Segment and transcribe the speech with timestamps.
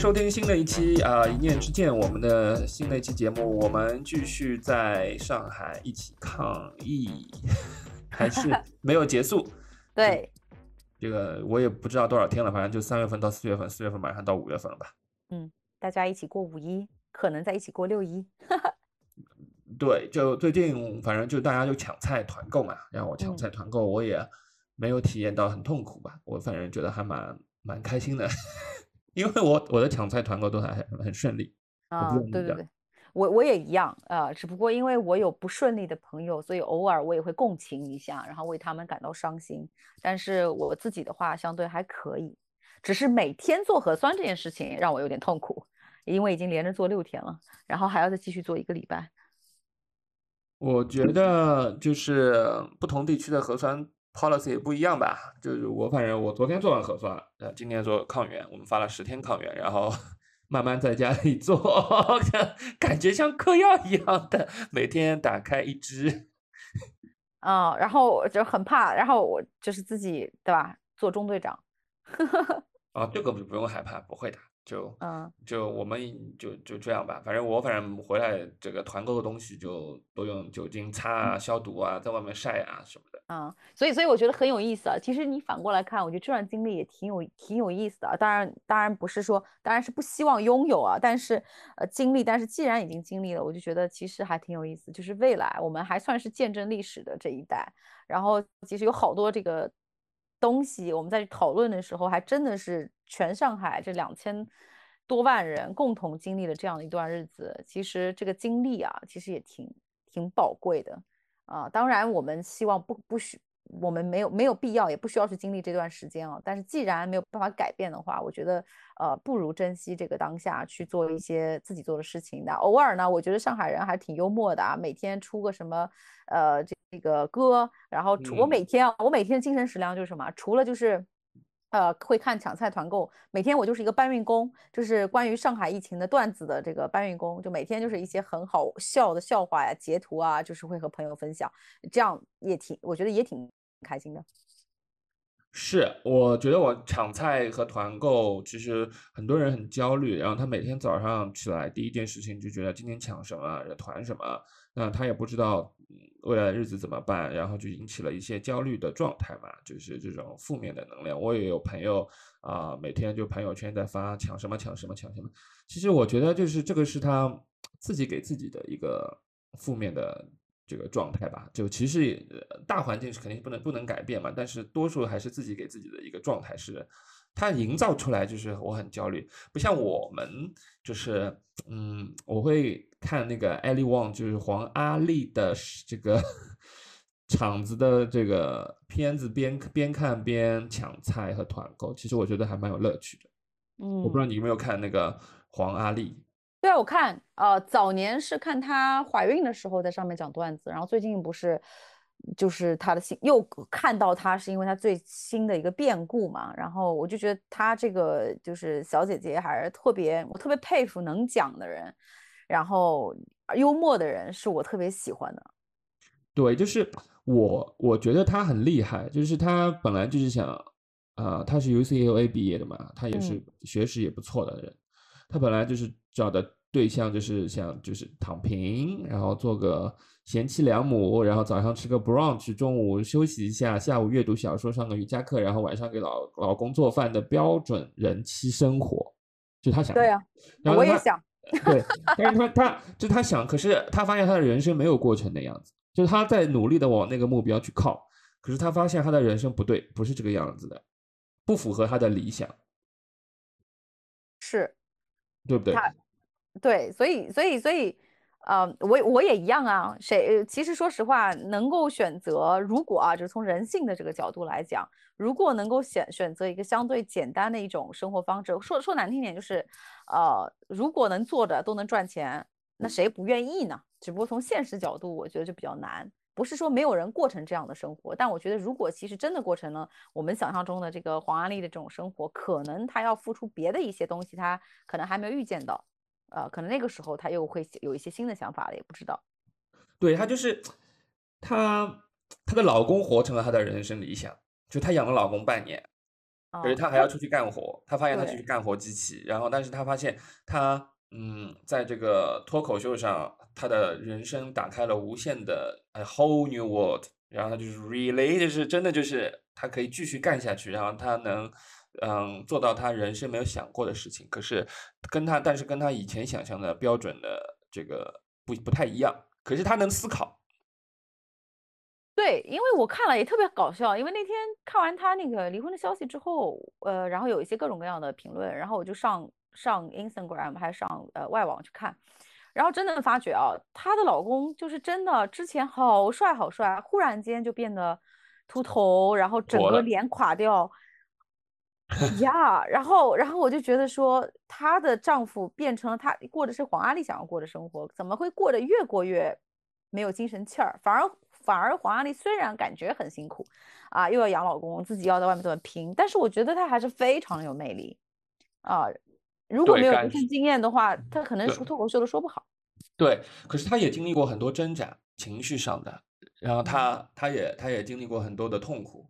[0.00, 7.30] 收听新的一期啊、一念之见，我们的新的一期节目，我们继续在上海一起抗疫，
[8.10, 8.48] 还是
[8.80, 9.46] 没有结束。
[9.94, 10.32] 对，
[10.98, 14.86] 这个我也不知道多少天了，反正就三月份到四月份，四月份马上到五月份了吧？
[15.28, 18.26] 嗯大家一起过五一，可能在一起过六一。
[19.78, 24.26] 对，就最近反正就大家就抢菜团购嘛，让我抢嗯菜团购，我也
[24.76, 28.26] 没有体验到很痛苦吧，我反正觉得还蛮蛮开心的，
[29.20, 31.54] 因为我我的抢菜团购都还很很顺利。
[31.88, 32.68] 啊对对对，
[33.12, 39.68] 我我也一样，呃，只不过因为我有不顺利的朋友，所以偶尔我也会共情一下，然后为他们感到伤心。
[40.00, 42.36] 但是我自己的话，相对还可以，
[42.82, 45.66] 只是每天做核酸这件事情让我有点痛苦，
[46.04, 49.10] 因为已经连着做六天了，然后还要再继续做一个礼拜。
[50.58, 52.44] 我觉得就是
[52.78, 55.18] 不同地区的核酸 policy 也不一样吧。
[55.42, 59.92] 就是我反正我昨天做完核酸，呃，今天做抗原，我们发了十天抗原，然后
[60.48, 61.58] 慢慢在家里 做，
[62.78, 66.28] 感觉像嗑药一样的，每天打开一支。
[67.40, 71.58] 啊、 然后我就很怕，然后我就是自己对吧，做中队长，
[72.92, 74.38] 啊，这个不不用害怕，不会的，
[74.70, 75.32] 就嗯。
[75.44, 76.00] 就我们
[76.38, 77.20] 就就这样吧。
[77.24, 83.20] 反正我反正回来这个团购的东西就都用酒精擦啊、消毒啊，在外面晒啊什么的。
[83.26, 84.96] 嗯，所以所以我觉得很有意思啊。
[85.00, 88.16] 其实你反过来看，我觉得这段经历也挺有挺有意思的啊。
[88.16, 91.42] 当然，当然不是说，当然是不希望拥有啊，但是
[91.76, 94.92] 呃经历，但是既然已经经历了，我就觉得其实还挺有意思。
[94.92, 97.72] 就是未来我们还算是见证历史的这一代，
[98.06, 99.70] 然后其实有好多这个
[100.40, 104.46] 东西，我们在讨论的时候，还真的是全上海这两千
[105.06, 107.62] 多万人共同经历了这样一段日子。
[107.66, 109.72] 其实这个经历啊，其实也挺
[110.10, 111.00] 挺宝贵的。
[111.44, 116.40] 啊，当然我们希望不不需，我们没有没有必要，也不需要去经历这段时间啊。
[116.44, 118.64] 但是既然没有办法改变的话，我觉得
[118.98, 122.44] 呃，不如珍惜这个当下，去做一些自己做的事情。
[122.44, 125.88] 的偶尔呢，我觉得上海人还挺幽默的啊，每天出个什么
[126.26, 131.04] 呃这这个歌，然后除我嗯每天啊，我每天精神食粮就是什么，除了就是。
[131.70, 141.50] 呃，会看抢菜团购，每天我就是一个搬运工，就是关于上海疫情的段子的这个搬运工，就每天就是一些很好笑的笑话呀、截图啊，就是会和朋友分享，
[141.92, 143.48] 这样也挺，我觉得也挺
[143.82, 144.24] 开心的。
[145.52, 154.40] 是，我觉得我抢菜和团购，其实很多人很焦虑，然后他每天早上起来第一件事情就觉得今天抢什么，团什么，
[154.80, 155.70] 那他也不知道
[156.22, 161.20] 未来日子怎么办，然后就引起了一些焦虑的状态嘛，就是这种负面的能量。
[161.20, 162.08] 我也有朋友
[162.40, 165.28] 啊、每天就朋友圈在发抢什么抢什么抢什么，
[165.68, 167.30] 其实我觉得就是这个是他
[167.78, 169.06] 自己给自己的一个
[169.58, 170.26] 负面的
[170.66, 171.50] 这个状态吧。
[171.52, 172.18] 就其实
[172.66, 176.86] 大环境是肯定不能不能改变嘛，但是多数还是自己给自己的一个状态是，
[177.34, 180.28] 他营造出来就是我很焦虑，不像我们
[180.82, 181.36] 就是
[181.68, 185.54] 嗯，我会看那个艾利旺，就是黄阿丽的
[185.86, 186.20] 这个
[187.28, 193.30] 厂子的这个片子边边看边抢菜和团购，其实我觉得还蛮有乐趣的。
[193.82, 195.18] 嗯我不知道你有没有看那个
[195.50, 196.22] 黄阿丽。
[196.60, 201.58] 对啊，我看，呃，早年是看她怀孕的时候在上面讲段子，然后最近不是，
[202.36, 211.94] 就是他的新又看到他是因为他最新的一个变故嘛，然后我就觉得他这个就是小姐姐还是特别，我特别佩服能讲的人，
[212.46, 213.14] 然后
[213.56, 215.42] 幽默的人是我特别喜欢的。
[216.32, 216.88] 对，就是
[217.24, 220.46] 我，我觉得他很厉害，就是他本来就是想，
[221.16, 224.74] 啊、他是 UCLA 毕业的嘛，他也是嗯学识也不错的人，
[225.28, 226.42] 他本来就是找的
[226.72, 229.92] 对象就是想就是躺平，然后做个
[230.24, 239.14] 贤妻良母，然后早上吃个 brunch，中午休息一下，下午阅读小说，上个瑜伽课，然后晚上给老老公做饭的标准人妻生活，
[239.60, 240.18] 就他想的对啊，
[240.62, 241.20] 然后我也想，
[241.64, 241.82] 对，
[242.16, 248.00] 但是他他就他想，可是他发现他的人生没有过成那样子，就是他在努力的往那个目标去靠，
[248.40, 250.84] 可是他发现他的人生不对，不是这个样子的，
[251.44, 252.48] 不符合他的理想，
[254.38, 254.76] 是。
[255.48, 255.72] 对不对？
[255.72, 255.92] 他
[256.60, 257.96] 对，所以所以所以，
[258.46, 259.96] 呃，我我也一样啊。
[260.00, 269.64] 谁其实说实话，能够选择，如果啊，就是从人性的这个角度来讲，如果能够选选择一个相对简单的一种生活方式，说说难听点，就是，
[270.10, 272.44] 呃，如果能做着都能赚钱，
[272.76, 273.80] 那谁不愿意呢？
[274.00, 276.10] 只不过从现实角度，我觉得就比较难。
[276.32, 285.84] 不是说没有人过成这样的生活，但我觉得如果其实真的过成了我们想象中的这个黄安丽的这种生活，可能他要付出别的一些东西，他可能还没有预见到，
[286.30, 289.22] 呃，可能那个时候他又会有一些新的想法了，也不知道。
[289.98, 290.62] 对她就是
[291.40, 292.04] 她，
[292.46, 294.34] 她的老公活成了她的人生理想，
[294.68, 295.82] 就她养了老公半年，
[296.62, 311.50] 可是她还要出去干活，她发现他对去干活机器，然后但是她发现她嗯，在这个脱口秀上，她的人生打开了无限的 a whole new world，然后她就是 really 就是真的就是她可以继续干下去，然后她能
[312.02, 314.66] 嗯做到他人生没有想过的事情，可是
[315.10, 320.38] 跟他但是跟他以前想象的标准的这个不不太一样，可是他能思考，
[322.14, 331.94] 对，因为我看了也特别搞笑，因为那天看完他那个离婚的消息之后，呃，然后有一些各种各样的评论，然后我就上上 Instagram 还上呃外网去看，
[332.52, 337.98] 然后真的发觉啊，她的老公就是真的之前好帅好帅，忽然间就变得
[338.46, 340.70] 秃头，然后整个脸垮掉。
[342.20, 349.36] 呀，然后，然后我就觉得说，她的丈夫变成了她过的是黄阿丽想要过的生活，怎么会过得越过越
[349.90, 350.78] 没有精神气儿？
[350.82, 353.44] 反而，反而黄阿丽虽然感觉很辛苦，
[353.90, 357.98] 啊，又要养老公，自己要在外面这么拼，但是我觉得她还是非常有魅力，
[358.62, 358.86] 啊，
[359.48, 362.46] 如果没有这份经验的话，她可能对说脱口秀都说不好。
[362.96, 366.02] 对，可是她也经历过很多挣扎，情绪上的，
[366.38, 369.09] 然后她，她也她也经历过很多的痛苦，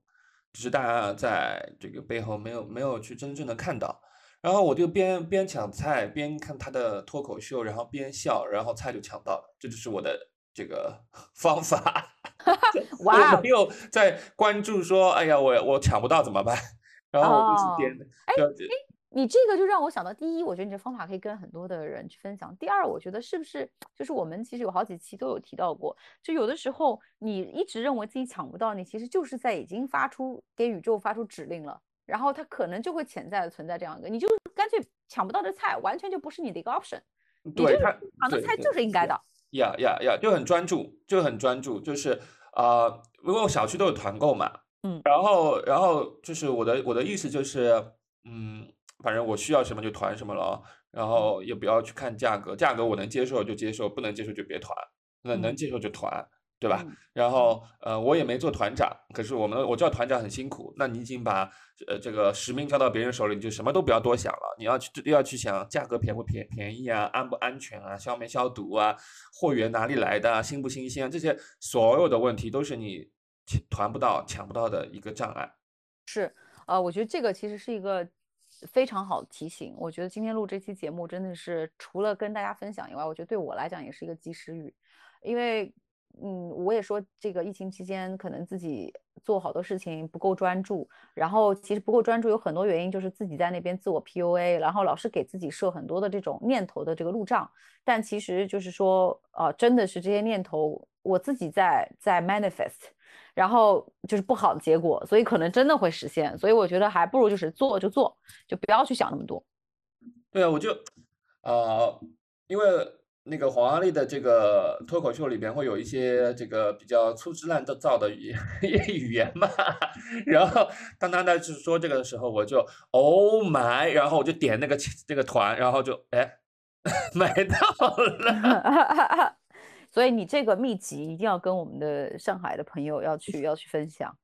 [0.53, 4.01] 只是大家在这个背后没有没有去真正的看到。
[4.41, 10.19] 然后我就边边抢菜边看他的脱口秀，然后边笑，然后菜就抢到了，这就是我的
[10.55, 10.99] 这个
[11.37, 12.15] 方法。
[13.05, 16.57] 哇哦我没有在关注说，哎呀，我我抢不到怎么办？
[17.13, 18.65] 然后我哦就是点，哎就
[19.13, 34.79] 你这个就让我想到，第一，我觉得你这方法可以跟很多的人去分享；第二，我觉得是不是就是我们其实有好几期都有提到过，就有的时候你一直认为自己抢不到，你其实就是在已经发出给宇宙发出指令了，然后它可能就会潜在的存在这样一个，你就干脆
[35.09, 37.01] 抢不到的菜，完全就不是你的一个 option，
[37.57, 37.91] 对他
[38.21, 39.21] 抢的菜就是应该的。
[39.51, 42.13] 呀呀呀，就很专注，就很专注，就是
[42.53, 44.51] 啊、呃因为我小区都有团购嘛，
[44.85, 47.93] 嗯然后然后就是我的我的意思就是，
[48.25, 54.77] 嗯，反正我需要什么就团什么了，然后也不要去看价格，价格我能接受就接受，不能接受就别团，
[55.23, 56.27] 那能嗯接受就团，
[56.59, 56.83] 对吧？
[56.87, 61.51] 嗯然后呃，我也没做团长，可是我们我知道团长很辛苦，那你已经把
[61.89, 68.97] 呃这个使命交到别人手里，你就什么都不要多想了，你要去要去想价格便不便便宜啊，安不安全啊，消没消毒啊，
[69.35, 73.11] 货源哪里来的啊，新不新鲜啊，这些所有的问题都是你
[73.45, 75.53] 抢团不到、抢不到的一个障碍。
[76.07, 76.33] 是，
[76.69, 78.09] 呃，我觉得这个其实是一个
[78.69, 79.75] 非常好提醒。
[79.79, 84.75] 我觉得今天录这期节目真的是除了跟大家分享以外，我觉得对我来讲也是一个及时雨，
[85.23, 85.73] 因为，
[86.23, 88.93] 嗯，我也说这个疫情期间可能自己
[89.23, 97.51] 做好多事情不够专注，然后其实不够专注有很多原因，就是自己在那边自我 PUA，然后老是给自己设很多的这种念头的这个路障，
[97.85, 102.91] 但其实就是说，呃，真的是这些念头我自己在在 manifest。
[103.35, 106.37] 然后就是不好的结果，所以可能真的会实现。
[106.39, 108.17] 所以我觉得还不如就是做就做，
[108.47, 109.45] 就不要去想那么多。
[110.31, 110.77] 对啊，我就
[111.43, 112.01] 呃，
[112.47, 112.65] 因为
[113.25, 118.39] 那个黄阿丽的这个脱口秀里边会有一些这个比较粗制滥造的语言
[118.89, 119.49] 语言嘛，
[120.27, 120.69] 然后
[120.99, 124.77] 当他在是说这个的时候，我就 Oh my，然后我就点那个
[125.07, 126.39] 这个团，然后就哎
[127.15, 127.57] 买到
[127.97, 129.37] 了。
[129.91, 134.17] 所以你这个秘籍一定要跟我们的上海的朋友要去要去分享。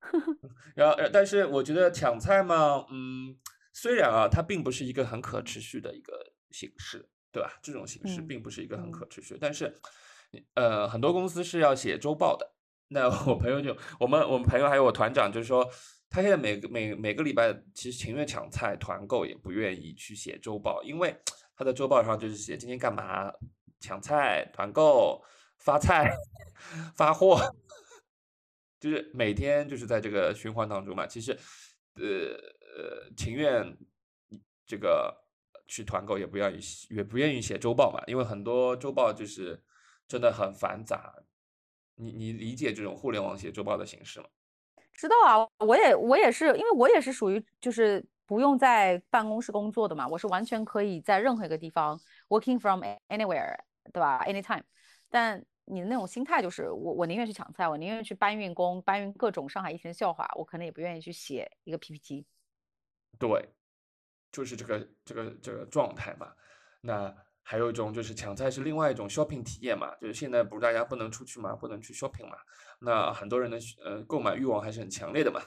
[0.74, 3.36] 然后，呃但是我觉得抢菜嘛，嗯，
[3.72, 7.52] 虽然啊，它并不是一个很可持续的一个形式，对吧？
[7.62, 9.74] 这种形式嗯并不是一个很嗯可持续，但是，
[10.54, 12.54] 呃，很多公司是要写周报的。
[12.88, 15.68] 那我朋友就，我们我们朋友还有我团长就是说，
[16.08, 21.14] 他现在每个每每个礼拜其实情愿抢菜团购，也不愿意去写周报，因为
[21.54, 23.30] 他的周报上就是写今天干嘛，
[23.80, 25.24] 抢菜、团购、
[25.58, 26.14] 发菜、
[26.94, 27.40] 发货。
[28.78, 31.32] 就是每天就是在这个循环当中嘛，其实，
[31.96, 33.76] 呃呃，情愿
[34.66, 35.14] 这个
[35.68, 39.62] 去团购，也不愿意也不愿意写周报嘛，因为很多周报就是
[40.08, 41.14] 真的很繁杂。
[41.96, 44.26] 你你理解这种互联网写周报的形式吗？
[44.94, 53.54] 知道啊，我也我也是，因为我也是属于就是不用在办公室工作的嘛，我是完全可以在任何一个地方 working from anywhere，
[53.90, 54.62] 对吧？anytime。
[55.08, 62.26] 但你的那种心态就是我我宁愿去抢菜，我宁愿去搬运工，搬运各种上海疫情笑话，我可能也不愿意去写一个 PPT。
[63.18, 63.48] 对，
[64.32, 66.32] 就是这个这个这个状态嘛。
[66.80, 72.36] 那还有一种就是抢菜是另外一种 shopping 体验嘛，就是现在不是大家不能出去嘛，不能去 shopping 嘛，
[72.80, 75.40] 那很多人的呃购买欲望还是很强烈的嘛，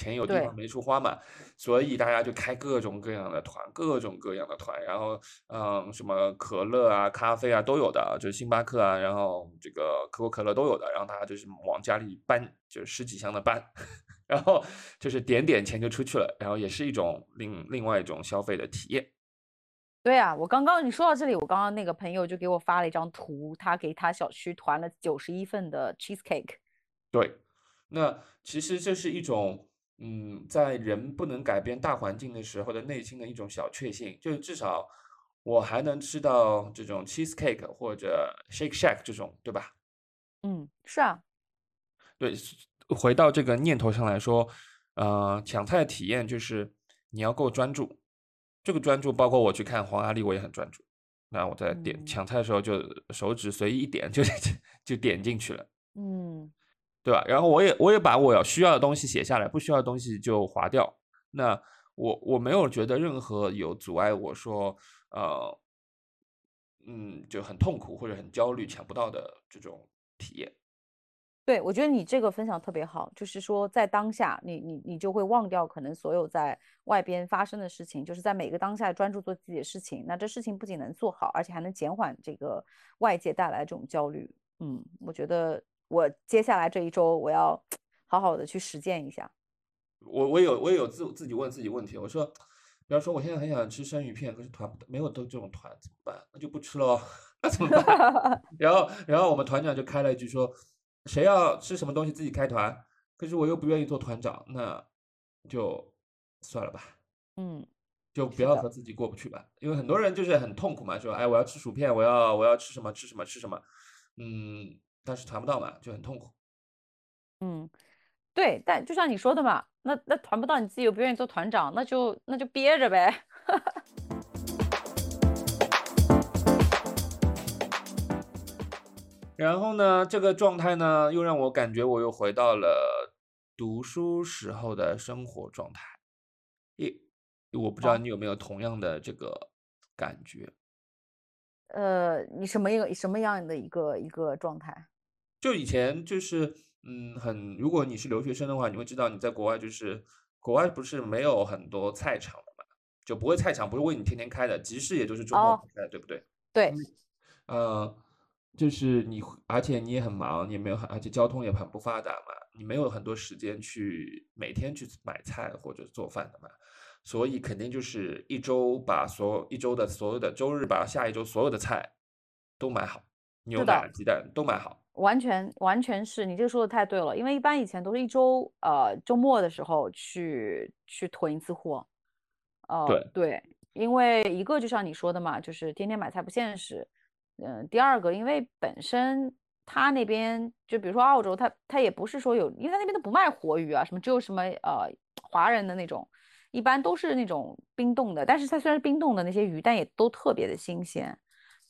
[0.00, 1.18] 钱有地方没处花嘛，
[1.56, 13.62] 所以大家就开各种各样的团，各种各样的团，然后嗯什么可乐啊、咖啡啊都有的，就是星巴克啊，然后这个可口可乐都有的，然后大家就是往家里搬，就是十几箱的搬，
[14.26, 14.64] 然后
[14.98, 19.12] 就是点点钱就出去了，然后也是一种另另外一种消费的体验。
[20.02, 26.54] 对啊，我刚刚你说到这里，我刚刚那个朋友就给我发了一张图，他给他小区团了九十一份的 cheesecake。
[27.10, 27.36] 对，
[27.88, 29.68] 那其实这是一种，
[30.00, 34.88] 嗯，在人不能改变大环境的时候的内心的一种小确幸，就是至少
[35.42, 39.74] 我还能吃到这种 cheesecake 或者 Shake Shack 这种，对吧？
[40.42, 41.22] 嗯，是啊，
[42.18, 42.34] 对，
[42.88, 44.48] 回到这个念头上来说，
[44.94, 46.72] 呃，抢菜的体验就是
[47.10, 48.00] 你要够专注。
[48.62, 50.82] 这个专注包括我去看黄阿丽，我也很专注。
[51.30, 54.22] 那我在点抢菜的时候，就手指随意一点，就
[54.84, 55.66] 就点进去了。
[55.94, 56.50] 嗯，
[57.02, 57.24] 对吧？
[57.26, 60.94] 然后我也我也把我要需要的东西写下来，不需要的东西就划掉。
[61.30, 61.60] 那
[61.94, 64.76] 我我没有觉得任何有阻碍我说，
[65.10, 65.58] 呃，
[66.86, 69.88] 嗯，就很痛苦或者很焦虑抢不到的这种
[70.18, 70.52] 体验。
[71.46, 80.04] 对，我觉得你这个分享特别好，就是说在当下，你你你就会忘掉可能所有在外边发生的事情，就是在每个当下专注做自己的事情。
[80.06, 82.64] 那这事情不仅能做好，而且还能减缓这个
[82.98, 84.30] 外界带来这种焦虑。
[84.60, 87.60] 嗯，我觉得我接下来这一周我要
[88.06, 89.30] 好好的去实践一下。
[90.00, 92.24] 我我有我也有自自己问自己问题，我说，
[92.86, 96.24] 比方说我现在很想吃生鱼片，可是团没有都这种团怎么办？
[96.32, 97.00] 那就不吃喽，
[97.42, 98.42] 那怎么办？
[98.58, 100.50] 然后然后我们团长就开了一句说。
[101.06, 102.78] 谁要吃什么东西自己开团，
[103.16, 104.86] 可是我又不愿意做团长，那
[105.48, 105.94] 就
[106.42, 106.82] 算了吧。
[107.36, 107.66] 嗯，
[108.12, 109.42] 就不要和自己过不去吧。
[109.60, 113.58] 因为很多人就是很痛苦嘛，说哎我要吃薯片，我要我要吃什么吃什么吃什么，
[114.18, 114.78] 嗯，
[115.10, 116.30] 但是团不到嘛，就很痛苦。
[117.40, 117.68] 嗯，
[118.32, 123.24] 对，但就像你说的嘛，那那团不到，你自己又不愿意做团长，那就那就憋着呗。
[129.34, 133.12] 然后呢，这个状态呢，又让我感觉我又回到了
[133.56, 135.82] 读书时候的生活状态。
[136.76, 137.02] 一，
[137.58, 139.50] 我不知道你有没有同样的这个
[139.96, 140.52] 感觉。
[141.72, 144.86] 呃，你什么一个什么样的一个一个状态？
[145.40, 150.04] 就以前就是，嗯，很，如果你是留学生的话，你会知道你在国外就是
[150.38, 152.64] 国外不是没有很多菜场的嘛，
[153.04, 156.24] 就不会菜场不是为你天天开的，集市也就是周末开，对不对？
[156.52, 156.74] 对，
[157.46, 157.96] 呃。
[158.58, 166.48] 就是你，而且你也很忙，你没有很，而且交通也很不发达嘛，你没有很多时间去每天去买菜或者做饭的嘛，
[167.04, 171.92] 所以肯定就是一周把所有一周的所有的周日把下一周所有的菜
[172.58, 173.00] 都买好，
[173.44, 181.86] 牛奶、鸡蛋都买好，完全完全是你这个说的太对了，因为一般以前都是一周呃周末的时候去去囤一次货，
[182.68, 183.42] 哦对对，
[183.72, 186.86] 因为一个就像你说的嘛，就是天天买菜不现实。
[187.42, 194.86] 嗯，第二个，因为本身他那边就比如说澳洲，他他也不是说有，因为他那边都不卖活鱼啊，什么只有什么呃
[195.22, 196.06] 华人的那种，
[196.50, 198.26] 一般都是那种冰冻的。
[198.26, 201.16] 但是它虽然是冰冻的那些鱼，但也都特别的新鲜。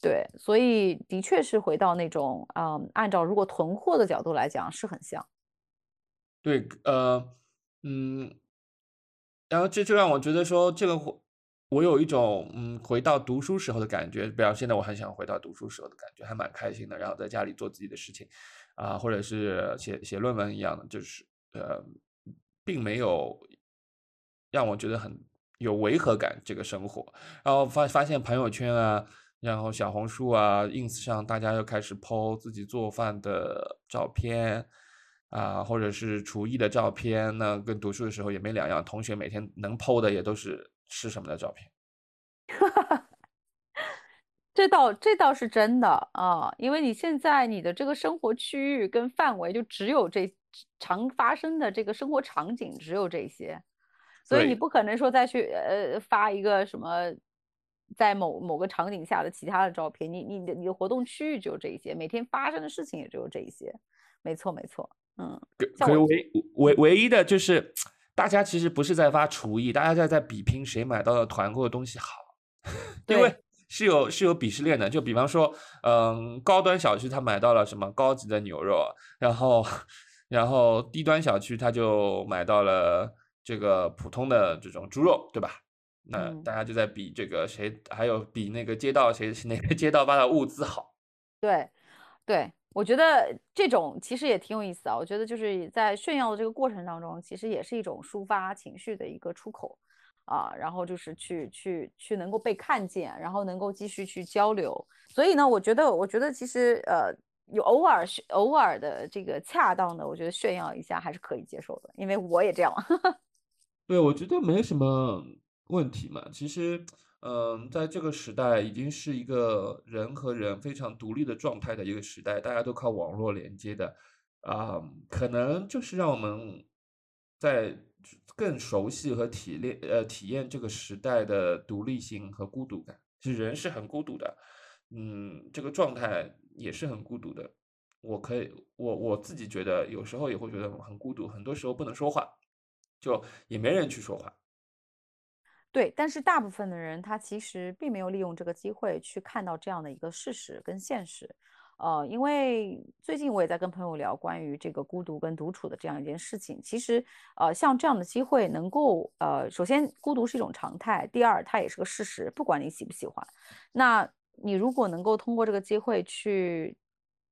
[0.01, 5.27] 对，所以的确是回到那种嗯，按照如果囤货的角度来讲是很像。
[6.43, 7.37] 对，呃，
[7.83, 8.35] 嗯，
[9.49, 11.21] 然后这就让我觉得说这个。
[11.73, 16.99] 我有一种嗯回到读书时候的感觉，比方现在我很想回到读书时候的感觉，还蛮开心的。
[16.99, 18.27] 然后在家里做自己的事情，
[18.75, 21.81] 啊，或者是写写论文一样的，就是呃，
[22.65, 23.41] 并没有
[24.51, 25.17] 让我觉得很
[25.59, 26.43] 有违和感。
[26.45, 27.07] 这个生活，
[27.45, 29.07] 然后发发现朋友圈啊，
[29.41, 34.65] 然后小红书啊、ins 上，大家又开始 po 自己做饭的照片
[35.31, 38.85] 啊，或者是厨艺的照片，那跟读书的时候也没两样。
[38.85, 40.71] 同学每天能 po 的也都是。
[40.93, 41.71] 吃什么的照片？
[44.53, 50.35] 这倒这倒是真的啊，因为你现在你的这个生活区域跟范围就只有这
[50.81, 53.63] 常发生的这个生活场景只有这些，
[54.25, 57.15] 所以你不可能说再去呃发一个什么
[57.97, 60.13] 在某某个场景下的其他的照片。
[60.13, 63.75] 你你的你的活动区域只有这些，每天发生的事情也只有这一些。
[64.23, 65.41] 没错没错，嗯，
[65.79, 67.73] 可唯唯唯一的就是。
[68.13, 72.07] 大家其实不是在发厨艺，大家在在比拼谁买到的团购的东西好，
[73.09, 73.35] 因为
[73.67, 74.91] 是有是有鄙视链的。
[74.91, 75.55] 就比方说，
[75.85, 78.85] 嗯，高端小区他买到了什么高级的牛肉，
[79.19, 79.65] 然后
[80.29, 83.11] 然后低端小区他就买到了
[83.43, 85.53] 这个普通的这种猪肉，对吧？
[86.11, 90.95] 那大家就在比这个谁，还有比那个街道谁 哪个街道发的物资好。
[91.41, 91.71] 对，
[92.27, 92.53] 对。
[92.73, 94.97] 我觉得这种其实也挺有意思啊。
[94.97, 99.77] 我觉得就是在炫耀的这个过程当中，其实也是一种抒发情绪的一个出口
[100.27, 100.53] 啊。
[100.57, 104.87] 然后就是去去去能够被看见，然后能够继续去交流。
[105.09, 107.13] 所以呢，我觉得我觉得其实呃，
[107.47, 112.73] 有偶尔偶尔的这个恰当的，我觉得炫耀一下还是可以接受的，因为我也这样。
[113.89, 115.25] 对，我觉得没什么
[115.71, 116.29] 问题嘛。
[116.33, 116.85] 其实，
[117.21, 123.95] 嗯，在这个时代，已经是一个人和人非常独立的状态的一个时代，大家都靠网络连接的，
[124.41, 126.65] 啊，可能就是让我们
[127.39, 127.77] 在
[128.37, 132.99] 更熟悉和体验呃体验这个时代的独立性和孤独感。
[133.21, 134.37] 其实人是很孤独的，
[134.91, 137.51] 嗯，这个状态也是很孤独的。
[138.01, 142.27] 我可以，我我自己觉得有时候也会觉得很孤独，很多时候不能说话。
[143.01, 144.31] 就也没人去说话，
[145.73, 151.33] 对，但是大部分的人他其实并没有利用这个机会去看到这样的一个事实跟现实，
[151.79, 157.05] 呃，因为最近我也在跟朋友聊关于这个孤独跟独处的这样一件事情，其实
[157.37, 163.25] 呃像这样的机会能够呃，首先孤独是一种常态，第二它也是个事实，不管你喜不喜欢，
[163.71, 164.11] 那
[164.43, 166.77] 你如果能够通过这个机会去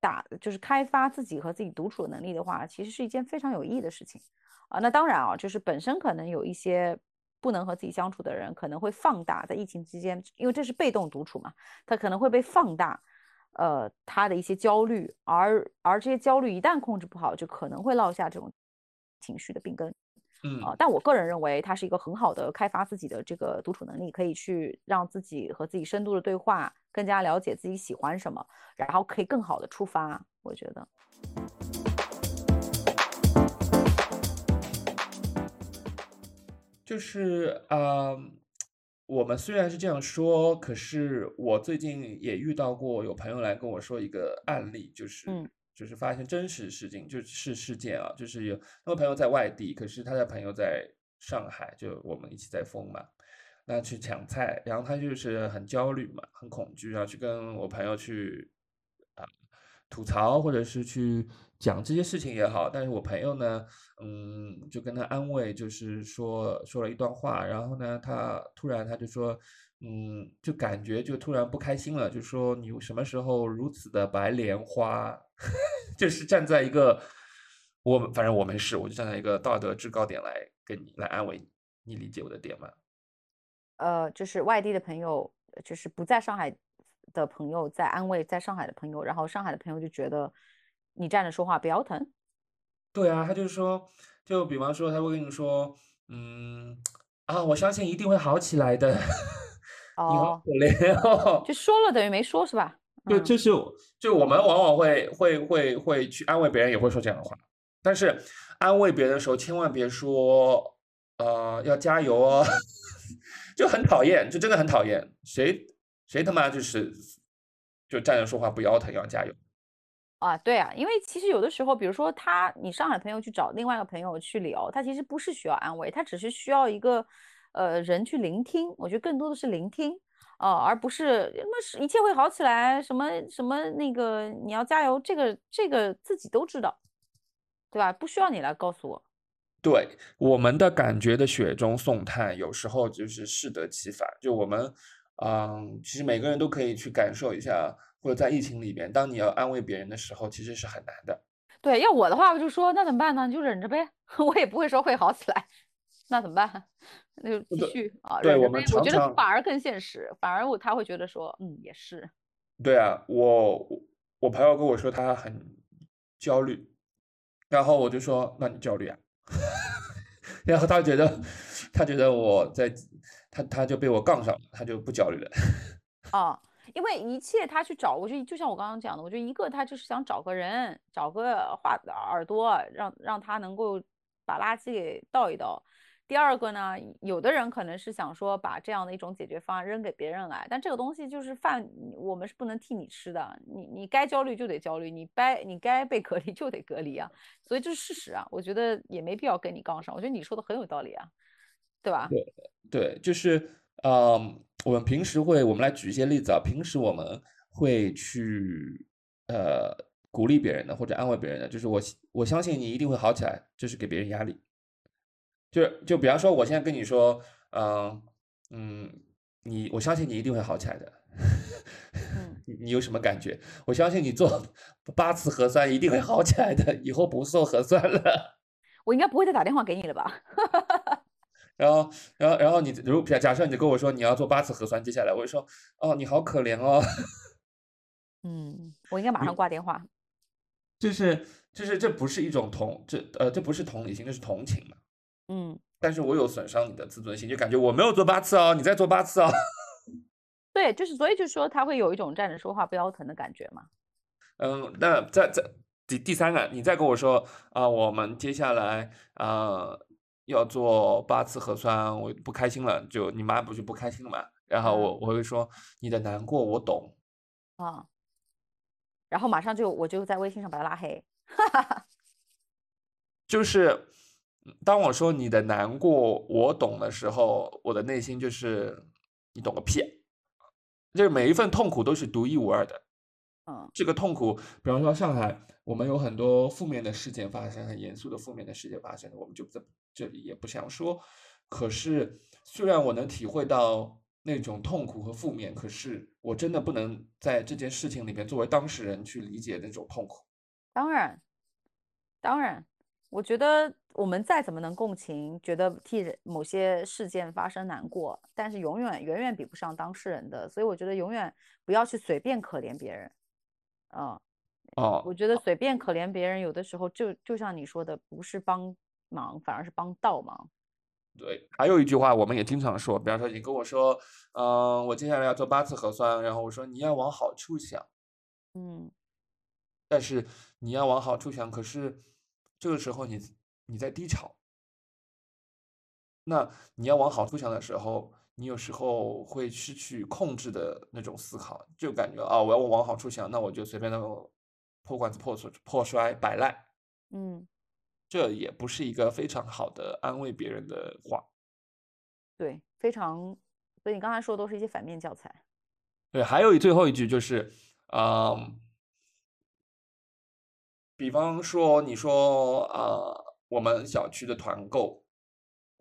[0.01, 4.21] 打，就是开发自己和自己独处的能力的话，其实是一件非常有意义的事情。
[4.69, 6.97] 啊，那当然啊，就是本身可能有一些
[7.41, 11.53] 不能和自己相处的人，可能会放大在疫情期间，因为这是被动独处嘛，
[11.87, 13.01] 他可能会被放大，
[13.53, 18.53] 呃，他的一些焦虑，而而这些焦虑一旦控制不好，就可能会落下这种
[19.21, 19.95] 情绪的病根。
[20.45, 30.25] 嗯啊，但我个人认为，它是一个很好的开发自己的这个独处能力，可以去让自己和自己深度的对话，更加了解自己喜欢什么，然后可以更好的出发。
[30.43, 30.89] 我觉得。
[36.89, 38.17] 就是啊，
[39.05, 45.29] 我们虽然是这样说，可是我最近也遇到过有朋友来跟我说一个案例，就是
[45.75, 50.83] 就是发生真实事情，就是事件啊，就是有那个朋友在外地，可是他的朋友在
[51.21, 53.05] 上海，就我们一起在疯嘛，
[53.67, 58.58] 那去抢菜，然后他就是很焦虑嘛，很恐惧，然后去跟我朋友去啊
[59.91, 61.27] 吐槽，或者是去。
[61.59, 63.67] 讲这些事情也好，但是我朋友呢，
[64.01, 69.37] 嗯，就跟他安慰，就是说说了一段话，然后呢，他突然他就说，
[69.81, 75.21] 嗯，就感觉就突然不开心了，就说你什么时候如此的白莲花？
[75.99, 77.03] 就是站在一个
[77.83, 81.49] 我反正我没事，我就站在一个道德制高点来跟你来安慰你，
[81.83, 82.71] 你理解我的点吗？
[83.79, 85.29] 呃，就是外地的朋友，
[85.65, 86.57] 就是不在上海
[87.13, 90.33] 的朋友在安慰在上海的朋友，然后上海的朋友就觉得。
[91.01, 92.11] 你站着说话不腰疼？
[92.93, 93.89] 对啊，他就是说，
[94.25, 95.73] 就比方说，他会跟你说，
[96.09, 96.77] 嗯，
[97.27, 98.99] 啊，我相信一定会好起来的。
[99.97, 102.77] 哦，可怜哦，就说了等于没说，是吧？
[103.07, 103.49] 对就是，
[104.01, 107.39] 就我们往往会会会会去安慰别人，也会说这样的话。
[107.81, 108.21] 但是
[108.59, 110.77] 安慰别人的时候，千万别说，
[111.19, 112.45] 呃，要加油哦，
[113.57, 115.13] 就很讨厌，就真的很讨厌。
[115.23, 115.65] 谁
[116.09, 116.93] 谁他妈就是
[117.89, 119.33] 就站着说话不腰疼，要加油。
[120.19, 127.07] 啊，对啊，因为其实有的时候，比如说他，你上海朋友去找另外一个朋友去聊，他其实不是需要安慰，他只是需要一个
[127.53, 128.69] 呃人去聆听。
[128.77, 129.93] 我觉得更多的是聆听
[130.39, 136.81] 啊，而不是什么是一切会好起来，什么什么那个你要加油，这个这个自己都知道，
[137.71, 137.93] 对吧？
[137.93, 139.05] 不需要你来告诉我。
[139.61, 144.09] 对我们的感觉的雪中送炭，有时候就是适得其反。
[144.21, 144.73] 就我们，
[145.25, 147.77] 嗯，其实每个人都可以去感受一下。
[148.01, 151.21] 或者在疫情里边，当你要安慰别人的时候，其实是很难的。
[151.61, 153.27] 对，要我的话，我就说那怎么办呢？
[153.27, 153.89] 你就忍着呗，
[154.25, 155.47] 我也不会说会好起来。
[156.09, 156.65] 那怎么办？
[157.21, 162.09] 那就继续啊，对我们常常反而更现实，反而我他会觉得说，嗯，也是。
[162.63, 163.69] 对啊，我
[164.21, 165.45] 我朋友跟我说他很
[166.21, 166.71] 焦虑，
[167.49, 168.97] 然后我就说那你焦虑啊？
[170.47, 171.21] 然后他觉得
[171.73, 172.73] 他觉得我在
[173.31, 175.31] 他他就被我杠上了，他就不焦虑了。
[176.13, 176.39] 啊。
[176.75, 183.83] 因为一切他去找，我觉得就像我刚刚讲的，我觉得一个他就是想找个人，找个话耳朵，让让他能够
[184.27, 185.63] 把垃圾给倒一倒。
[186.07, 193.41] 第二个呢，有的人可能是想说把这样的一种解决方案扔给别人来，但这个东西就是饭，我们是不能替你吃的。
[193.47, 197.11] 你你该焦虑就得焦虑，你该你该被隔离就得隔离啊。
[197.47, 199.95] 所以这是事实啊，我觉得也没必要跟你杠上。
[199.95, 201.09] 我觉得你说的很有道理啊，
[201.83, 202.09] 对吧？
[202.11, 202.35] 对
[202.71, 203.51] 对，就是
[203.83, 204.45] 嗯。
[204.65, 206.41] 我们平时会，我们来举一些例子啊。
[206.45, 208.85] 平时我们会去
[209.29, 209.73] 呃
[210.11, 214.43] 鼓励别人的，或者安慰别人的，就是我我相信你一定会好起来，就是给别人压力。
[215.53, 218.03] 就就比方说，我现在跟你说，嗯
[218.51, 218.93] 嗯，
[219.45, 220.93] 你我相信你一定会好起来的。
[222.45, 223.39] 你 你有什么感觉？
[223.65, 224.43] 我相信你做
[224.97, 228.41] 八次核酸一定会好起来的，以后不做核酸了。
[228.85, 230.21] 我应该不会再打电话给你了吧？
[231.59, 235.47] 然后，然后，然后你如假假设你跟我说你要做八次核酸，接下来我就说，
[235.79, 236.81] 哦，你好可怜哦。
[238.23, 239.85] 嗯，我应该马上挂电话。
[240.79, 244.77] 就是就是这不是一种同这呃这不是同理心，这是同情嘛。
[245.27, 249.29] 嗯，但是我有损伤你的自尊心，就感觉我没有做八次哦，你再做八次哦。
[250.55, 253.67] 对，就是所以就说他会有一种站着说话不腰疼的感觉嘛。
[254.37, 255.43] 嗯，那在在
[255.87, 259.77] 第第三个，你再跟我说啊、我们接下来啊、
[260.29, 264.25] 要做八次核酸，我不开心了，就你妈不就不开心了嘛？
[264.47, 265.49] 然后我我会说
[265.81, 266.97] 你的难过我懂，
[267.57, 267.85] 啊，
[269.09, 271.05] 然后马上就我就在微信上把他拉黑。
[273.27, 273.89] 就是
[274.65, 278.87] 当我说你的难过我懂的时候，我的内心就是
[279.35, 279.81] 你懂个屁，
[280.95, 282.83] 就是每一份痛苦都是独一无二的。
[283.45, 289.61] 嗯这个痛苦，比方说上海，我们有很多负面的事件发生，很严肃的负面的事件发生，我们就在
[289.99, 291.03] 这里也不想说。
[291.49, 300.25] 可是，虽然我能体会到那种痛苦和负面，可是我真的不能在这件事情里面作为当事人去理解那种痛苦。
[300.73, 301.21] 当然，
[302.21, 302.65] 当然，
[303.11, 310.49] 我觉得我们再怎么能共情，觉得替某些事件发生难过，但是永远远远比不上当事人的。
[310.49, 311.35] 所以我觉得永远
[311.65, 313.11] 不要去随便可怜别人。
[313.97, 314.21] 嗯，
[314.77, 318.77] 哦，我觉得随便可怜别人，有的时候就就像你说的，不是帮
[319.09, 320.51] 忙，反而是帮倒忙。
[321.17, 323.99] 对，还有一句话我们也经常说，比方说你跟我说，
[324.33, 327.85] 嗯、我接下来要做八次核酸，然后我说你要往好处想。
[328.55, 328.91] 嗯
[329.89, 330.27] 但是
[330.59, 332.05] 你要往好处想，可是
[332.59, 333.19] 这个时候你
[333.67, 334.37] 你在低潮，
[336.25, 343.99] 那你要往好处想的时候，你有时候会失去控制的那种思考，就感觉啊，我要往好处想，那我就随便的
[344.83, 346.55] 破罐子破摔破摔摆烂，
[347.11, 347.49] 嗯，
[348.09, 351.29] 这也不是一个非常好的安慰别人的话。
[352.37, 353.37] 对，非常。
[353.83, 355.45] 所以你刚才说的都是一些反面教材。
[356.11, 357.53] 对，还有最后一句就是，
[357.93, 358.61] 嗯，
[360.97, 365.05] 比方说你说呃，我们小区的团购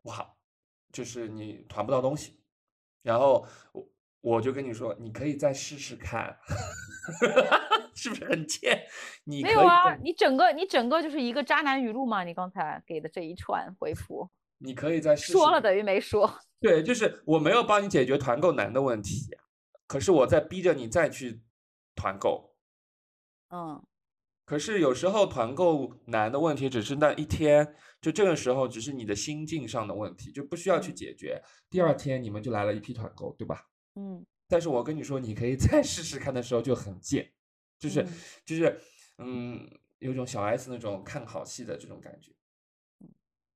[0.03, 0.37] 不好，
[0.91, 2.39] 就是你团不到东西，
[3.01, 3.89] 然后我
[4.21, 6.37] 我就跟你说，你可以再试试看，
[7.97, 8.81] 是不是很贱？
[9.25, 14.29] 你没有啊，你整个你整个就是一个渣男语录嘛，你刚才给的这一串回复，
[14.59, 16.39] 你可以再试试说了等于没说。
[16.59, 19.35] 对，就是我没有帮你解决团购难的问题，
[19.87, 21.41] 可是我在逼着你再去
[21.95, 22.55] 团购。
[23.49, 23.83] 嗯
[24.45, 31.41] 可是有时候团购难的问题只是那一天，就这个时候只是你的心境上的问题，就不需要去嗯解决。
[31.69, 33.65] 第二天你们就来了一批团购，对吧？
[33.95, 37.29] 嗯但是我跟你说，你可以再试试看的时候就很贱，
[37.79, 38.07] 就是嗯
[38.45, 38.81] 就是
[39.17, 42.31] 嗯，有种小 S 那种看好戏的这种感觉。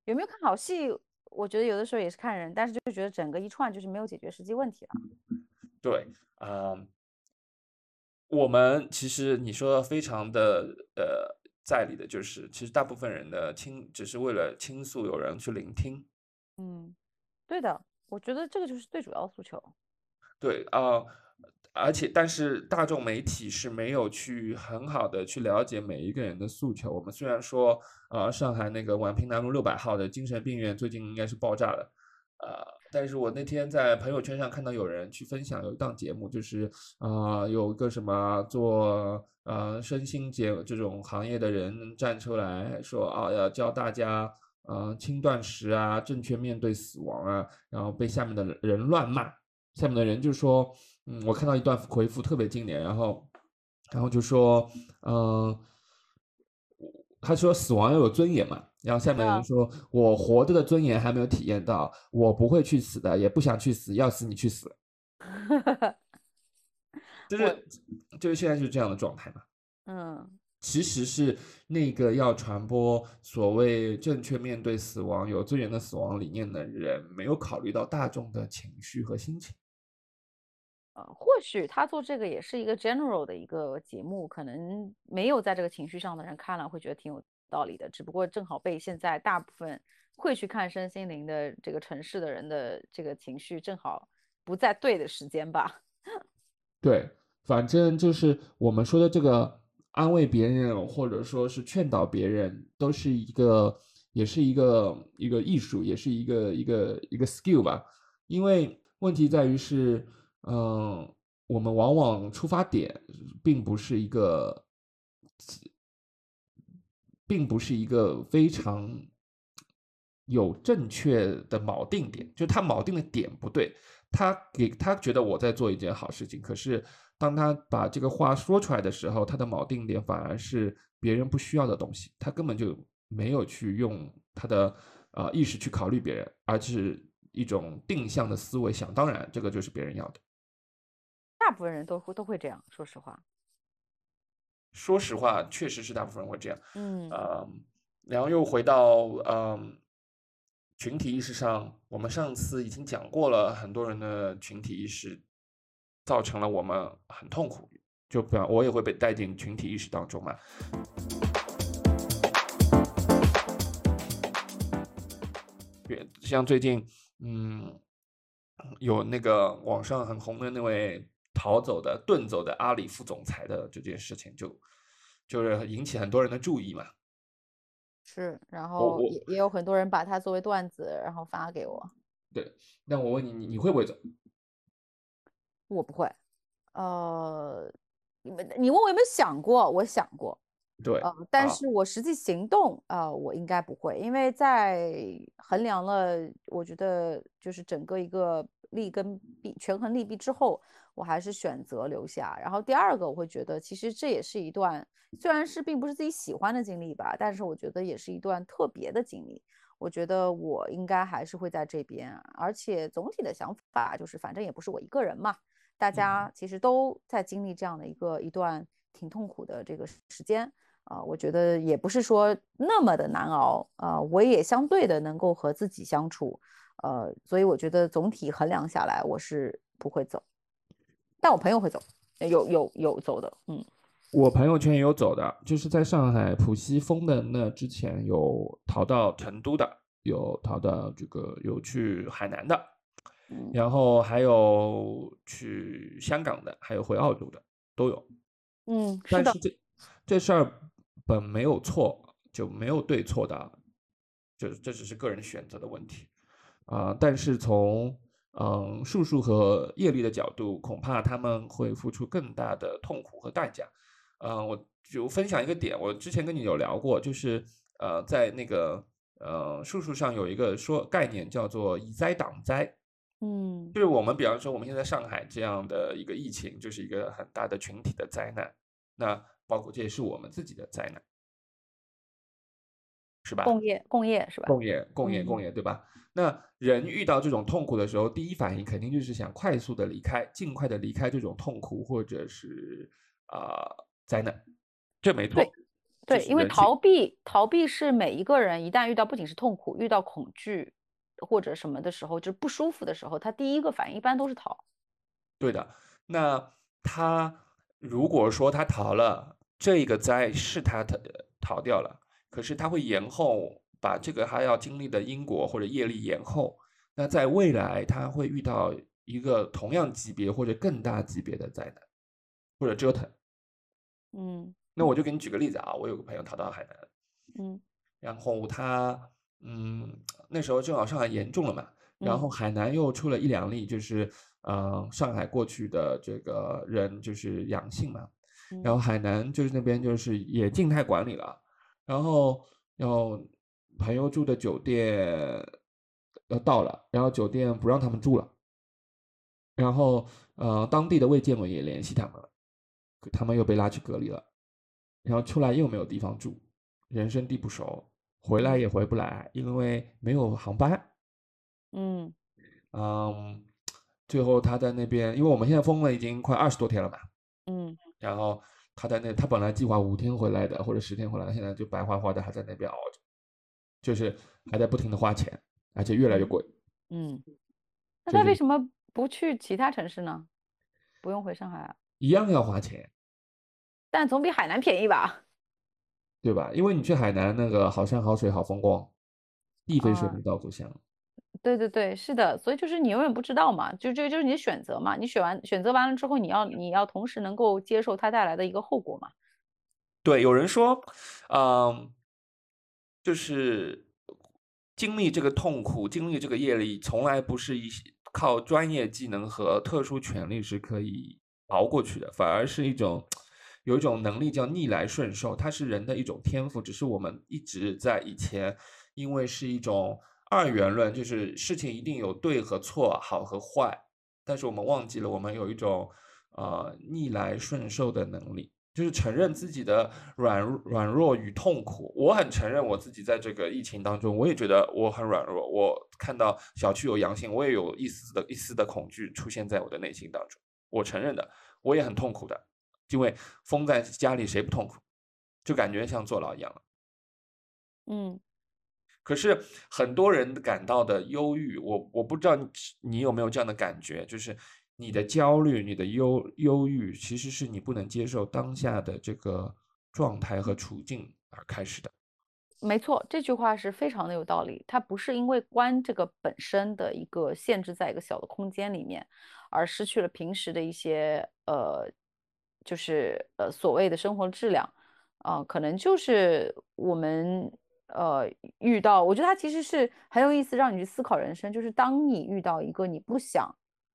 [0.06, 0.90] 有没有看好戏？
[1.26, 4.92] 我觉得有的时候也是看人，但是就觉得整个一串就是没有解决实际问题了。
[5.82, 6.08] 对，
[6.42, 6.88] 嗯，
[8.28, 16.06] 我们其实你说的非常的呃在理的，就是其实大部分人的倾只是为了倾诉，有人去聆听。
[16.58, 16.94] 嗯，
[17.48, 19.62] 对的，我觉得这个就是最主要诉求。
[20.38, 21.06] 对啊，
[21.74, 26.92] 而且但是大众媒体是没有去很好的去了解每一个人的诉求。
[26.92, 27.80] 我们虽然说，
[28.10, 31.92] 呃，上海那个宛平南路六百号的精神病院最近应该是爆炸了，
[32.40, 32.50] 呃，
[32.92, 44.30] 但是我那天在朋友圈上看到有人去分享有一档节目，就是啊、呃有个什么做呃身心节这种行业的人站出来说啊，要教大家
[44.64, 49.32] 呃轻断食啊，正确面对死亡啊，然后被下面的人乱骂。
[49.76, 50.70] 下面的人就说，
[51.12, 53.28] 嗯，我看到一段回复特别经典，然后，
[53.92, 54.70] 然后就说，
[55.02, 55.58] 嗯、
[57.20, 64.74] 他说死亡要有尊严嘛，然后下面的人啊说，我活着的尊严还没有体验到，我不会去死的，也不想去死，要死你去死，
[67.30, 67.66] 就 是
[68.20, 69.42] 就是现在就是这样的状态嘛。
[69.88, 79.56] 嗯其实是那个要传播所谓正确面对死亡、有尊严的死亡理念的人，没有考虑到大众的情绪和心情。
[80.94, 89.80] 呃，或许他做这个也是一个 general 的一个节目，可能没有在这个情绪上的人看了会觉得挺有道理的，只不过正好被现在大部分
[90.18, 94.08] 会去看身心灵的这个城市的人的这个情绪正好
[94.44, 95.82] 不在对的时间吧。
[96.82, 97.10] 对，
[97.46, 103.80] 反正就是我们说的这个安慰别人，或者说是劝导别人，都是一个，
[104.12, 107.86] 也是一个一个艺术，也是一个一个一个 skill 吧。
[108.28, 110.06] 因为问题在于是，
[110.48, 111.08] 嗯、
[111.48, 113.02] 我们往往出发点
[113.44, 114.66] 并不是一个，
[117.28, 119.00] 并不是一个非常
[120.26, 123.76] 有正确的锚定点，就是他锚定的点不对，
[124.12, 126.84] 他给他觉得我在做一件好事情，可是
[127.18, 132.78] 当他把这个话说出来的时候，他的锚定点反而是别人不需要的东西，他根本就
[133.08, 134.76] 没有去用他的
[135.12, 140.20] 呃意识去考虑别人，而是一种定向的思维，想当然，这个就是别人要的。
[141.52, 143.22] 大部分人都会都会这样，说实话。
[144.72, 146.58] 说实话，确实是大部分人会这样。
[146.76, 147.46] 嗯呃，
[148.04, 149.78] 然后又回到嗯
[150.78, 155.22] 群体意识上，我们上次已经讲过了，很多人的群体意识
[156.06, 157.70] 造成了我们很痛苦，
[158.08, 160.34] 就比方我也会被带进群体意识当中嘛。
[165.84, 166.88] 对，像最近，
[167.20, 167.78] 嗯，
[168.80, 171.06] 有那个网上很红的那位
[171.42, 174.56] 逃走的、遁走的阿里副总裁的这件事情，就
[175.28, 176.86] 就是引起很多人的注意嘛。
[178.04, 181.92] 是，然后也也有很多人把它作为段子，然后发给我。
[182.32, 183.96] 对，那我问你，你你会不会走？
[185.68, 186.08] 我不会，
[186.74, 187.68] 呃，
[188.22, 189.68] 你们你问我有没有想过？
[189.72, 190.40] 我想过，
[190.84, 194.94] 对，呃，但啊是我实际行动，呃，我应该不会，因为在
[195.38, 200.62] 衡量了，我觉得就是整个一个利跟弊，权衡利弊之后，
[200.94, 202.38] 我还是选择留下。
[202.42, 204.86] 然后第二个，我会觉得其实这也是一段，
[205.20, 209.44] 虽然是并不是自己喜欢的经历吧，但是我觉得也是一段特别的经历。
[209.78, 215.36] 我觉得我应该还是会在这边，而且总体的想法就是，反正也不是我一个人嘛，
[215.78, 220.52] 大家其实都在经历这样的一个一段挺痛苦的这个时间。
[220.86, 226.40] 啊、我觉得也不是说那么的难熬，啊、我也相对的能够和自己相处，
[226.84, 230.22] 呃，所以我觉得总体衡量下来，我是不会走，
[231.22, 231.82] 但我朋友会走，
[232.20, 233.64] 有有有走的，嗯。
[234.12, 242.62] 我朋友圈也有走的，就是在上海浦西封的那之前有逃到成都的，有逃到这个有去海南的，
[243.30, 243.50] 嗯。
[243.54, 247.42] 然后还有去香港的，还有回澳洲的
[247.74, 248.06] 都有。
[248.66, 249.58] 嗯，是但是，这
[250.06, 250.60] 这事儿
[251.06, 253.52] 本没有错，就没有对错的，
[254.38, 256.08] 就这只是个人选择的问题。
[256.66, 257.98] 啊、但是从
[258.40, 263.66] 嗯术数和业力的角度，恐怕他们会付出更大的痛苦和代价。
[264.20, 267.44] 嗯、我就分享一个点，我之前跟你有聊过，就是
[267.80, 268.86] 呃，在那个
[269.20, 272.72] 呃术数上有一个说概念叫做以灾挡灾。
[273.24, 278.52] 嗯就是我们比方说我们现在上海这样的一个疫情，就是一个很大的群体的灾难，
[278.96, 281.02] 那包括这也是我们自己的灾难，
[283.24, 283.44] 是吧？
[283.44, 284.48] 共业共业是吧？
[284.48, 285.84] 共业，共业，嗯共业，对吧？
[286.14, 292.92] 那人遇到这种痛苦的时候，第一反应肯定就是想快速的离开，尽快的离开这种痛苦或者是
[293.28, 293.66] 啊、
[294.06, 294.44] 灾难，
[295.02, 295.52] 这没错对。
[296.08, 300.74] 对，因为逃避逃避是每一个人一旦遇到不仅是痛苦，遇到恐惧
[301.20, 304.58] 或者什么的时候，就是不舒服的时候，他第一个反应一般都是逃。
[305.38, 305.76] 对的，
[306.08, 306.54] 那
[306.84, 307.34] 他
[307.80, 310.98] 如果说他逃了，这个灾是他逃
[311.40, 312.01] 逃掉了，
[312.32, 316.58] 可是他会延后把这个他要经历的因果或者业力延后，
[316.96, 318.74] 那在未来他会遇到
[319.06, 321.76] 一个同样级别或者更大级别的灾难
[322.58, 323.08] 或者折腾。
[324.14, 326.78] 嗯那我就给你举个例子啊，我有个朋友逃到海南，
[327.40, 327.62] 嗯。
[328.00, 329.00] 然后他
[329.42, 331.68] 嗯那时候正好上海严重了嘛，
[332.00, 334.12] 然后嗯海南又出了一两例，就是
[334.44, 338.08] 呃上海过去的这个人就是阳性嘛，
[338.64, 341.41] 然后嗯海南就是那边就是也静态管理了，
[341.86, 343.20] 然后然后
[343.78, 345.08] 朋友住的酒店
[346.28, 348.32] 要到了，然后酒店不让他们住了，
[349.56, 352.30] 然后呃当地的卫健委也联系他们了，
[353.12, 354.24] 他们又被拉去隔离了，
[355.04, 356.40] 然后出来又没有地方住，
[356.88, 357.84] 人生地不熟，
[358.22, 360.90] 回来也回不来，因为没有航班。
[361.72, 362.14] 嗯。
[362.74, 363.44] 嗯，
[364.08, 366.98] 最后他在那边，因为我们现在封了已经快二十多天了嘛，
[367.48, 367.78] 嗯。
[368.00, 368.42] 然后
[368.82, 373.00] 他在那，他本来计划五天回来的，或者十天回来，现在就白花花的还在那边熬着，
[373.80, 374.18] 就是
[374.52, 375.40] 还在不停的花钱，
[375.76, 376.44] 而且越来越贵。
[376.90, 377.22] 嗯，
[378.06, 378.58] 那他为什么
[378.92, 380.26] 不去其他城市呢？
[381.00, 381.76] 不用回上海啊？
[382.00, 382.90] 一样要花钱，
[383.92, 385.26] 但总比海南便宜吧？
[386.24, 386.50] 对吧？
[386.52, 388.92] 因为你去海南那个好山好水好风光，
[389.68, 390.76] 地肥水啊蜜稻谷香。
[391.44, 399.10] 对对对，是的，所以就是你永远不知道嘛，就这个就是你的选择嘛，你选完选择完了之后，你要你要同时能够接受它带来的一个后果嘛。
[400.04, 400.84] 对，有人说，
[401.30, 401.92] 嗯，
[403.04, 403.88] 就是
[404.76, 407.70] 经历这个痛苦，经历这个业力，从来不是一
[408.12, 413.08] 靠专业技能和特殊权利是可以熬过去的，反而是一种
[413.64, 418.56] 有一种能力叫逆来顺受，它是人的一种天赋，只是我们一直在以前
[418.94, 420.00] 因为是一种
[420.32, 423.78] 二元论，就是事情一定有对和错，好和坏，
[424.24, 425.92] 但是我们忘记了，我们有一种
[426.32, 428.50] 呃逆来顺受的能力。
[428.74, 435.46] 就是承认自己的软软弱与痛苦，我很承认我自己在这个疫情当中，我也觉得我很软弱。
[435.46, 440.42] 我看到小区有阳性，我也有一丝的一丝的恐惧出现在我的内心当中。
[440.70, 441.30] 我承认的，
[441.62, 442.46] 我也很痛苦的，
[442.92, 443.14] 因为
[443.44, 444.78] 封在家里谁不痛苦？
[445.44, 446.62] 就感觉像坐牢一样了。
[447.88, 448.18] 嗯，
[449.04, 452.50] 可是很多人感到的忧郁，我我不知道你
[452.82, 454.36] 你有没有这样的感觉，就是。
[454.78, 459.54] 你的焦虑，你的忧忧郁，其实是你不能接受当下的这个
[459.92, 461.92] 状态和处境而开始的。
[462.62, 464.66] 没错，这句话是非常的有道理。
[464.66, 469.06] 它不是因为关这个本身的一个限制在一个小的空间里面，
[469.52, 471.88] 而失去了平时的一些呃，
[472.66, 474.68] 就是呃所谓的生活质量
[475.20, 477.52] 啊，可能就是我们
[477.94, 481.52] 呃遇到，我觉得它其实是很有意思，让你去思考人生。
[481.52, 483.54] 就是当你遇到一个你不想。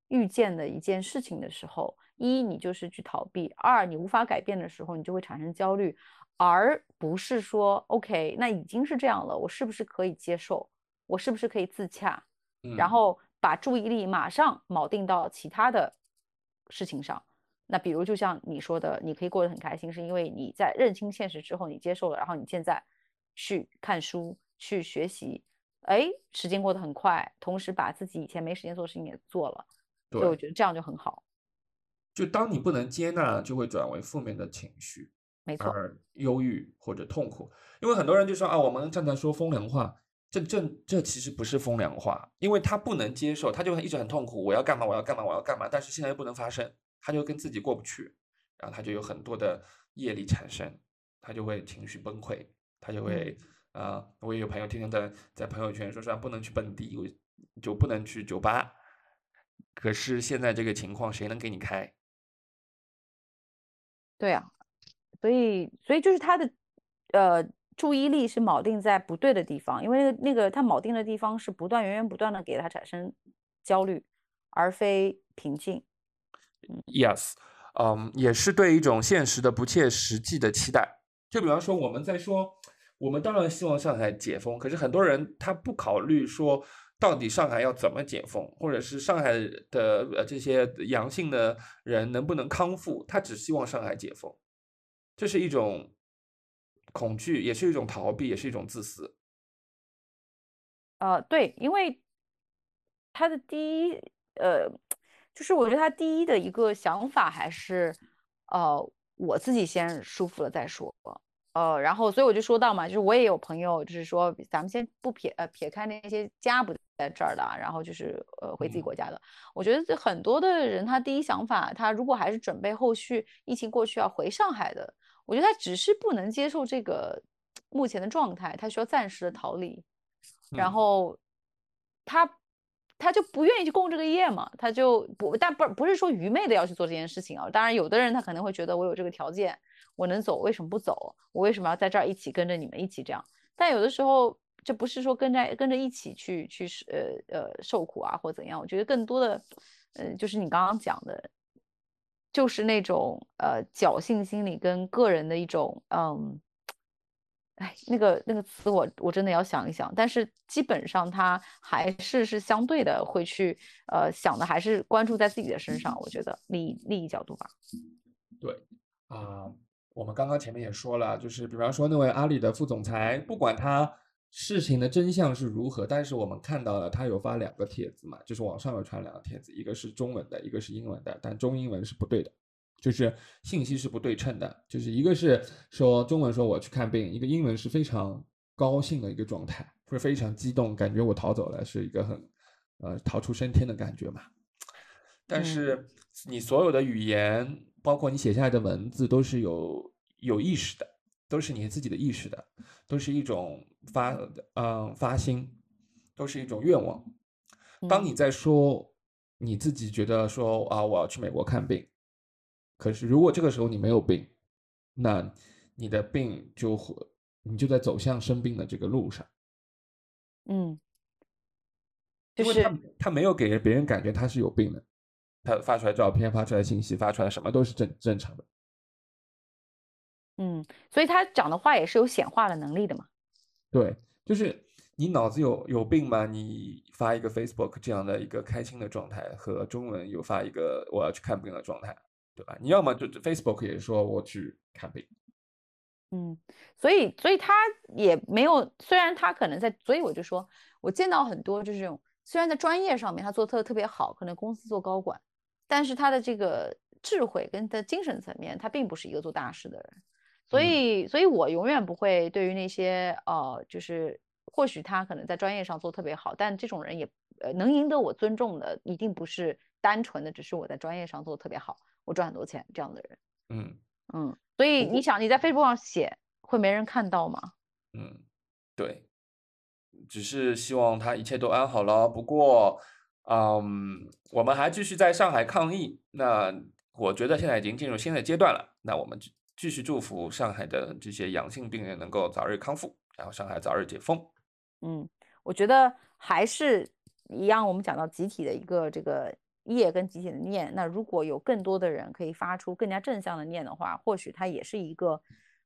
[0.09, 5.97] 遇见的一件事情的时候，一你就是去逃避，二你无法改变的时候，你就会产生焦虑，
[6.37, 10.71] 而不是说 OK，那已经是这样了，我是不是可以接受？
[11.09, 12.23] 我是不是可以自洽？
[12.77, 15.93] 然后把注意力马上锚定到其他的
[16.69, 17.21] 事情上。
[17.67, 22.81] 那比如就像你说的，你可以过得很开心，是因为你在认清现实之后，你接受了，然后你现在
[23.37, 25.45] 去看书去学习，
[25.83, 29.65] 哎，时间过得很快，同时把自己以前没时间做的事情也做了。
[30.11, 31.23] 所以我觉得这样就很好。
[32.15, 35.13] 就当你不能接纳，就会转为负面的情绪，
[35.45, 35.71] 没错，
[36.15, 37.53] 忧郁或者痛苦。
[37.83, 39.95] 因为很多人就说啊，我们站在说风凉话，
[40.31, 44.43] 这这这其实不是风凉话，因为他不能接受，他就一直很痛苦。
[44.43, 44.87] 我要干嘛？
[44.87, 45.23] 我要干嘛？
[45.23, 45.69] 我要干嘛？
[45.71, 46.73] 但是现在又不能发生，
[47.03, 48.17] 他就跟自己过不去，
[48.57, 49.63] 然后他就有很多的
[49.95, 50.81] 业力产生，
[51.21, 52.47] 他就会情绪崩溃，
[52.87, 53.37] 他就会
[53.73, 57.19] 啊，我也有朋友天天在在朋友圈说说不能去蹦迪，
[57.61, 58.73] 就不能去酒吧。
[59.75, 61.93] 可是现在这个情况，谁能给你开？
[64.17, 64.53] 对啊，
[65.21, 66.49] 所以所以就是他的
[67.13, 67.45] 呃
[67.77, 73.13] 注意力是锚定在不对的地方，因为那个那个他锚定的地方是不断源源不断的给他产生
[73.65, 74.07] 焦虑，
[74.51, 75.83] 而非平静。
[76.87, 77.33] Yes，
[77.75, 81.01] 嗯，也是对一种现实的不切实际的期待。
[81.29, 82.55] 就比方说，我们在说，
[82.99, 86.65] 我们当然希望上海解封，可是很多人他不考虑说。
[86.99, 89.35] 到底上海要怎么解封，或者是上海
[89.71, 91.55] 的呃这些阳性的
[91.85, 93.05] 人能不能康复？
[93.07, 94.35] 他只希望上海解封，
[95.15, 95.93] 这是一种
[96.95, 99.15] 恐惧，也是一种逃避，也是一种自私。
[101.01, 102.01] 呃，对，因为
[103.13, 103.93] 他的第一
[104.37, 104.67] 呃，
[105.35, 107.95] 就是我觉得他第一的一个想法还是
[108.47, 110.97] 呃，我自己先舒服了再说。
[111.57, 119.19] 呃，然后所以我就说到嘛，就是我也有朋友，就是说咱们先不撇呃撇开那些家不在这儿的，然后就是呃回自己国家的。
[119.55, 124.93] 我觉得这很多的人，他第一想法，他如果还是准备后续疫情过去要回上海的，
[125.25, 127.23] 我觉得他只是不能接受这个
[127.71, 129.83] 目前的状态，他需要暂时的逃离，
[130.51, 131.19] 然后
[132.05, 132.31] 他
[132.99, 137.49] 他就不愿意去供这个业嘛，他就不但不不是说愚昧的要去做这件事情啊。
[137.49, 139.59] 当然，有的人他可能会觉得我有这个条件。
[139.97, 141.17] 我能走，为什么不走？
[141.33, 143.25] 我为什么要在这儿一起跟着你们一起这样？
[143.57, 148.61] 但有的时候，这不是说跟着跟着一起去去呃呃受苦啊，或怎样？
[148.61, 149.43] 我觉得更多的，
[149.95, 151.31] 呃，就是你刚刚讲的，
[152.33, 156.39] 就是那种呃侥幸心理跟个人的一种嗯，
[157.55, 159.91] 哎，那个那个词我我真的要想一想。
[159.95, 163.59] 但是基本上他还是是相对的会去
[163.93, 165.99] 呃想的，还是关注在自己的身上。
[166.01, 167.49] 我觉得利益利益角度吧。
[168.39, 168.55] 对
[169.09, 169.51] 啊。
[169.97, 173.91] 我们刚刚前面也说了，就是比方说那位阿里的副总裁，不管他
[174.31, 182.31] 事情的真相是如何，但是我们看到了他有发两个帖子嘛，就是网上有传两个帖子，一个是中文的，一个是英文的，但中英文是不对的，
[182.79, 183.11] 就是
[183.43, 188.23] 信息是不对称的，就是一个是说中文说我去看病，一个英文是非常
[188.55, 192.23] 高兴的一个状态，会非常激动，感觉我逃走了，是一个很
[192.81, 194.21] 呃逃出升天的感觉嘛。
[195.27, 195.89] 但是
[196.29, 197.63] 你所有的语言。
[197.87, 200.85] 包括你写下来的文字都是有有意识的，
[201.29, 202.45] 都是你自己的意识的，
[202.89, 204.19] 都是一种发
[204.55, 205.49] 嗯发心，
[206.17, 207.01] 都是一种愿望。
[207.89, 208.93] 当你在说
[209.39, 211.87] 你自己觉得说啊我要去美国看病，
[212.77, 214.27] 可是如果这个时候你没有病，
[214.93, 215.33] 那
[215.77, 216.93] 你的病就会
[217.45, 219.25] 你就在走向生病的这个路上。
[220.47, 220.77] 嗯，
[222.35, 224.85] 就是他他没有给人别人感觉他是有病的。
[225.47, 228.45] 他发出来照片，发出来信息，发出来什么都是正正常的。
[230.39, 233.07] 嗯，所以他讲的话也是有显化的能力的嘛。
[233.71, 236.27] 对，就是你脑子有有病吗？
[236.27, 241.97] 你发一个 Facebook 这样的一个开心的状态，和中文有发一个我要去看病的状态，
[242.35, 242.57] 对吧？
[242.61, 245.07] 你要么就 Facebook 也说我去看病，
[246.11, 246.37] 嗯，
[246.77, 247.55] 所以所以他
[247.95, 250.47] 也没有，虽然他可能在，所以我就说
[250.83, 255.19] 我见到很多就是这种，虽然在专业上面他做特特别好，可能公司做高管，
[255.67, 260.03] 但是他的这个智慧跟他精神层面，他并不是一个做大事的人。
[260.49, 267.09] 所以，所以我永远不会对于那些呃，就是或许他可能在专业上做特别好，但这种人也
[267.41, 273.19] 呃能赢得我尊重的，一定不是单纯的只是我在专业上做的特别好，我赚很多钱这样的人。
[273.49, 273.77] 嗯
[274.15, 277.41] 嗯，所以你想你在 Facebook 上写，会没人看到吗？
[277.95, 278.17] 嗯，
[278.77, 279.05] 对，
[280.09, 282.09] 只是希望他一切都安好了。
[282.09, 282.81] 不过，
[283.27, 286.01] 嗯，我们还继续在上海抗疫。
[286.11, 286.55] 那
[286.95, 288.77] 我觉得现在已经进入新的阶段了。
[288.83, 289.19] 那我们。
[289.59, 294.23] 继续祝福上海的这些阳性病人能够早日康复，然后上海早日解封。
[294.83, 295.09] 嗯，
[295.43, 296.87] 我觉得还是
[297.31, 300.71] 一样，我们讲到集体的一个这个业跟集体的念。
[300.75, 305.19] 那如果有更多的人可以发出更加正向的念的话，或许它也是一个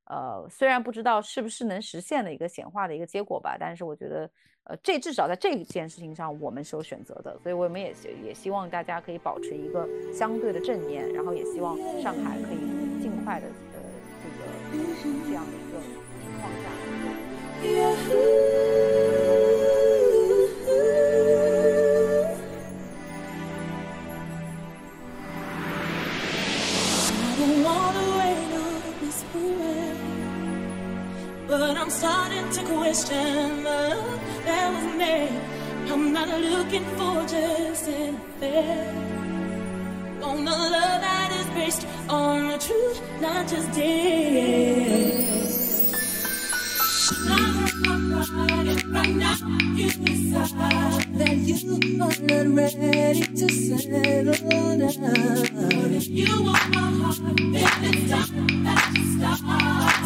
[0.05, 3.55] 呃，虽然不知道是不是能实现的一个显化的一个结果吧。
[3.59, 4.29] 但是我觉得，
[4.65, 7.93] 呃，这至少在这件事情上我们是有选择的，所以我们也
[8.23, 13.47] 也希望大家可以保持一个相对的正念，然后也希望上海可以尽快的。
[13.47, 13.79] 呃
[14.71, 14.85] 这个
[15.25, 15.79] 这样的一个
[16.21, 16.51] 情况
[18.95, 19.00] 下。
[31.91, 33.79] Starting to question the
[34.45, 35.15] that was me.
[35.91, 38.87] I'm not looking for just an affair.
[40.23, 45.41] On the love that is based on the truth, not just days.
[48.91, 49.35] Right now,
[49.75, 50.53] you decide
[51.19, 54.79] that you are not ready to settle down.
[54.79, 59.90] But If you want my heart, then it's time that you start